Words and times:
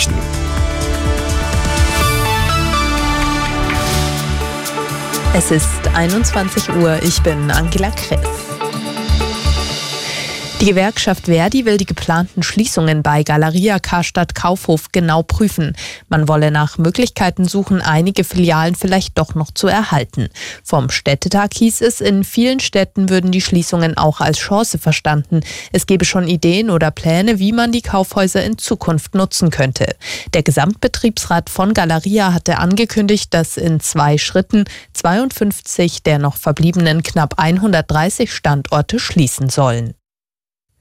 Nachrichten. 0.00 0.14
Es 5.34 5.50
ist 5.50 5.68
21 5.94 6.70
Uhr. 6.76 7.02
Ich 7.02 7.22
bin 7.22 7.50
Angela 7.50 7.90
Kress. 7.90 8.59
Die 10.60 10.66
Gewerkschaft 10.66 11.24
Verdi 11.24 11.64
will 11.64 11.78
die 11.78 11.86
geplanten 11.86 12.42
Schließungen 12.42 13.02
bei 13.02 13.22
Galeria 13.22 13.78
Karstadt 13.78 14.34
Kaufhof 14.34 14.92
genau 14.92 15.22
prüfen. 15.22 15.74
Man 16.10 16.28
wolle 16.28 16.50
nach 16.50 16.76
Möglichkeiten 16.76 17.48
suchen, 17.48 17.80
einige 17.80 18.24
Filialen 18.24 18.74
vielleicht 18.74 19.16
doch 19.16 19.34
noch 19.34 19.52
zu 19.52 19.68
erhalten. 19.68 20.28
Vom 20.62 20.90
Städtetag 20.90 21.54
hieß 21.54 21.80
es, 21.80 22.02
in 22.02 22.24
vielen 22.24 22.60
Städten 22.60 23.08
würden 23.08 23.32
die 23.32 23.40
Schließungen 23.40 23.96
auch 23.96 24.20
als 24.20 24.36
Chance 24.36 24.76
verstanden. 24.76 25.40
Es 25.72 25.86
gebe 25.86 26.04
schon 26.04 26.28
Ideen 26.28 26.68
oder 26.68 26.90
Pläne, 26.90 27.38
wie 27.38 27.52
man 27.52 27.72
die 27.72 27.80
Kaufhäuser 27.80 28.44
in 28.44 28.58
Zukunft 28.58 29.14
nutzen 29.14 29.48
könnte. 29.48 29.96
Der 30.34 30.42
Gesamtbetriebsrat 30.42 31.48
von 31.48 31.72
Galeria 31.72 32.34
hatte 32.34 32.58
angekündigt, 32.58 33.32
dass 33.32 33.56
in 33.56 33.80
zwei 33.80 34.18
Schritten 34.18 34.64
52 34.92 36.02
der 36.02 36.18
noch 36.18 36.36
verbliebenen 36.36 37.02
knapp 37.02 37.38
130 37.38 38.30
Standorte 38.30 38.98
schließen 38.98 39.48
sollen. 39.48 39.94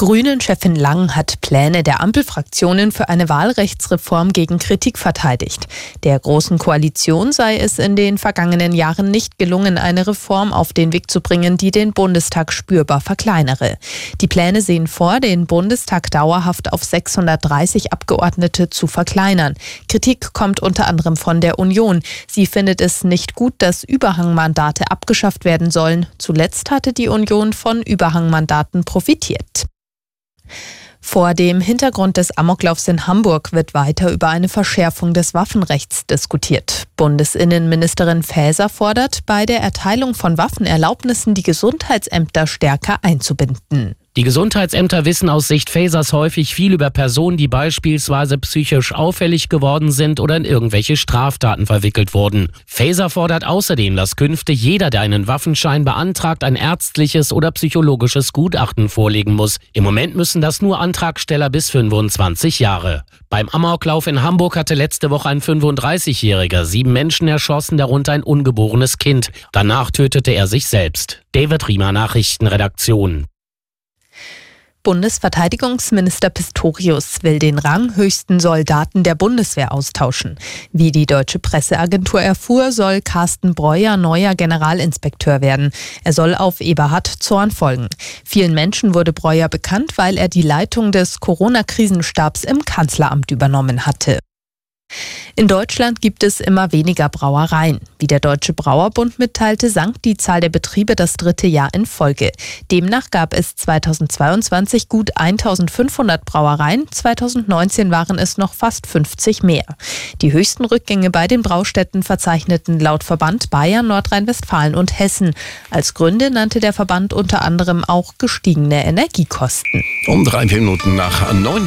Grünen-Chefin 0.00 0.76
Lang 0.76 1.16
hat 1.16 1.40
Pläne 1.40 1.82
der 1.82 2.00
Ampelfraktionen 2.00 2.92
für 2.92 3.08
eine 3.08 3.28
Wahlrechtsreform 3.28 4.32
gegen 4.32 4.60
Kritik 4.60 4.96
verteidigt. 4.96 5.66
Der 6.04 6.20
Großen 6.20 6.56
Koalition 6.56 7.32
sei 7.32 7.56
es 7.56 7.80
in 7.80 7.96
den 7.96 8.16
vergangenen 8.16 8.72
Jahren 8.72 9.10
nicht 9.10 9.38
gelungen, 9.38 9.76
eine 9.76 10.06
Reform 10.06 10.52
auf 10.52 10.72
den 10.72 10.92
Weg 10.92 11.10
zu 11.10 11.20
bringen, 11.20 11.56
die 11.56 11.72
den 11.72 11.92
Bundestag 11.94 12.52
spürbar 12.52 13.00
verkleinere. 13.00 13.76
Die 14.20 14.28
Pläne 14.28 14.62
sehen 14.62 14.86
vor, 14.86 15.18
den 15.18 15.48
Bundestag 15.48 16.12
dauerhaft 16.12 16.72
auf 16.72 16.84
630 16.84 17.92
Abgeordnete 17.92 18.70
zu 18.70 18.86
verkleinern. 18.86 19.54
Kritik 19.88 20.32
kommt 20.32 20.60
unter 20.60 20.86
anderem 20.86 21.16
von 21.16 21.40
der 21.40 21.58
Union. 21.58 22.02
Sie 22.28 22.46
findet 22.46 22.80
es 22.80 23.02
nicht 23.02 23.34
gut, 23.34 23.54
dass 23.58 23.82
Überhangmandate 23.82 24.92
abgeschafft 24.92 25.44
werden 25.44 25.72
sollen. 25.72 26.06
Zuletzt 26.18 26.70
hatte 26.70 26.92
die 26.92 27.08
Union 27.08 27.52
von 27.52 27.82
Überhangmandaten 27.82 28.84
profitiert. 28.84 29.66
Vor 31.00 31.32
dem 31.32 31.60
Hintergrund 31.60 32.16
des 32.16 32.36
Amoklaufs 32.36 32.88
in 32.88 33.06
Hamburg 33.06 33.52
wird 33.52 33.72
weiter 33.72 34.10
über 34.10 34.28
eine 34.28 34.48
Verschärfung 34.48 35.14
des 35.14 35.32
Waffenrechts 35.32 36.06
diskutiert. 36.06 36.84
Bundesinnenministerin 36.96 38.22
Faeser 38.22 38.68
fordert, 38.68 39.20
bei 39.24 39.46
der 39.46 39.60
Erteilung 39.60 40.14
von 40.14 40.36
Waffenerlaubnissen 40.36 41.34
die 41.34 41.42
Gesundheitsämter 41.42 42.46
stärker 42.46 42.98
einzubinden. 43.02 43.94
Die 44.16 44.24
Gesundheitsämter 44.24 45.04
wissen 45.04 45.28
aus 45.28 45.46
Sicht 45.46 45.70
Fasers 45.70 46.12
häufig 46.12 46.52
viel 46.52 46.72
über 46.72 46.90
Personen, 46.90 47.36
die 47.36 47.46
beispielsweise 47.46 48.36
psychisch 48.38 48.92
auffällig 48.92 49.48
geworden 49.48 49.92
sind 49.92 50.18
oder 50.18 50.36
in 50.36 50.44
irgendwelche 50.44 50.96
Straftaten 50.96 51.66
verwickelt 51.66 52.14
wurden. 52.14 52.48
Faser 52.66 53.10
fordert 53.10 53.46
außerdem, 53.46 53.94
dass 53.94 54.16
künftig 54.16 54.60
jeder, 54.60 54.90
der 54.90 55.02
einen 55.02 55.28
Waffenschein 55.28 55.84
beantragt, 55.84 56.42
ein 56.42 56.56
ärztliches 56.56 57.32
oder 57.32 57.52
psychologisches 57.52 58.32
Gutachten 58.32 58.88
vorlegen 58.88 59.34
muss. 59.34 59.58
Im 59.72 59.84
Moment 59.84 60.16
müssen 60.16 60.40
das 60.40 60.62
nur 60.62 60.80
Antragsteller 60.80 61.48
bis 61.48 61.70
25 61.70 62.58
Jahre. 62.58 63.04
Beim 63.30 63.48
Amoklauf 63.48 64.08
in 64.08 64.22
Hamburg 64.22 64.56
hatte 64.56 64.74
letzte 64.74 65.10
Woche 65.10 65.28
ein 65.28 65.40
35-Jähriger 65.40 66.64
sieben 66.64 66.92
Menschen 66.92 67.28
erschossen, 67.28 67.78
darunter 67.78 68.14
ein 68.14 68.24
ungeborenes 68.24 68.98
Kind. 68.98 69.30
Danach 69.52 69.92
tötete 69.92 70.32
er 70.32 70.48
sich 70.48 70.66
selbst. 70.66 71.20
David 71.30 71.68
Riemer 71.68 71.92
Nachrichtenredaktion. 71.92 73.26
Bundesverteidigungsminister 74.82 76.30
Pistorius 76.30 77.18
will 77.22 77.38
den 77.38 77.58
ranghöchsten 77.58 78.40
Soldaten 78.40 79.02
der 79.02 79.14
Bundeswehr 79.14 79.72
austauschen. 79.72 80.38
Wie 80.72 80.92
die 80.92 81.06
deutsche 81.06 81.38
Presseagentur 81.38 82.22
erfuhr, 82.22 82.72
soll 82.72 83.00
Carsten 83.00 83.54
Breuer 83.54 83.96
neuer 83.96 84.34
Generalinspekteur 84.34 85.40
werden. 85.40 85.72
Er 86.04 86.12
soll 86.12 86.34
auf 86.34 86.60
Eberhard 86.60 87.06
Zorn 87.06 87.50
folgen. 87.50 87.88
Vielen 88.24 88.54
Menschen 88.54 88.94
wurde 88.94 89.12
Breuer 89.12 89.48
bekannt, 89.48 89.92
weil 89.96 90.16
er 90.16 90.28
die 90.28 90.42
Leitung 90.42 90.92
des 90.92 91.20
Corona-Krisenstabs 91.20 92.44
im 92.44 92.64
Kanzleramt 92.64 93.30
übernommen 93.30 93.86
hatte. 93.86 94.18
In 95.38 95.46
Deutschland 95.46 96.00
gibt 96.00 96.24
es 96.24 96.40
immer 96.40 96.72
weniger 96.72 97.08
Brauereien. 97.08 97.78
Wie 98.00 98.08
der 98.08 98.18
Deutsche 98.18 98.52
Brauerbund 98.52 99.20
mitteilte, 99.20 99.70
sank 99.70 100.02
die 100.02 100.16
Zahl 100.16 100.40
der 100.40 100.48
Betriebe 100.48 100.96
das 100.96 101.14
dritte 101.14 101.46
Jahr 101.46 101.68
in 101.72 101.86
Folge. 101.86 102.32
Demnach 102.72 103.10
gab 103.10 103.34
es 103.34 103.54
2022 103.54 104.88
gut 104.88 105.16
1500 105.16 106.24
Brauereien, 106.24 106.86
2019 106.90 107.92
waren 107.92 108.18
es 108.18 108.36
noch 108.36 108.52
fast 108.52 108.88
50 108.88 109.44
mehr. 109.44 109.64
Die 110.22 110.32
höchsten 110.32 110.64
Rückgänge 110.64 111.10
bei 111.10 111.28
den 111.28 111.42
Braustätten 111.42 112.02
verzeichneten 112.02 112.80
laut 112.80 113.04
Verband 113.04 113.50
Bayern, 113.50 113.86
Nordrhein-Westfalen 113.86 114.74
und 114.74 114.98
Hessen. 114.98 115.34
Als 115.70 115.94
Gründe 115.94 116.30
nannte 116.30 116.58
der 116.58 116.72
Verband 116.72 117.12
unter 117.12 117.42
anderem 117.42 117.84
auch 117.84 118.14
gestiegene 118.18 118.84
Energiekosten. 118.84 119.84
Um 120.08 120.24
drei 120.24 120.46
Minuten 120.46 120.96
nach 120.96 121.32
neun 121.32 121.56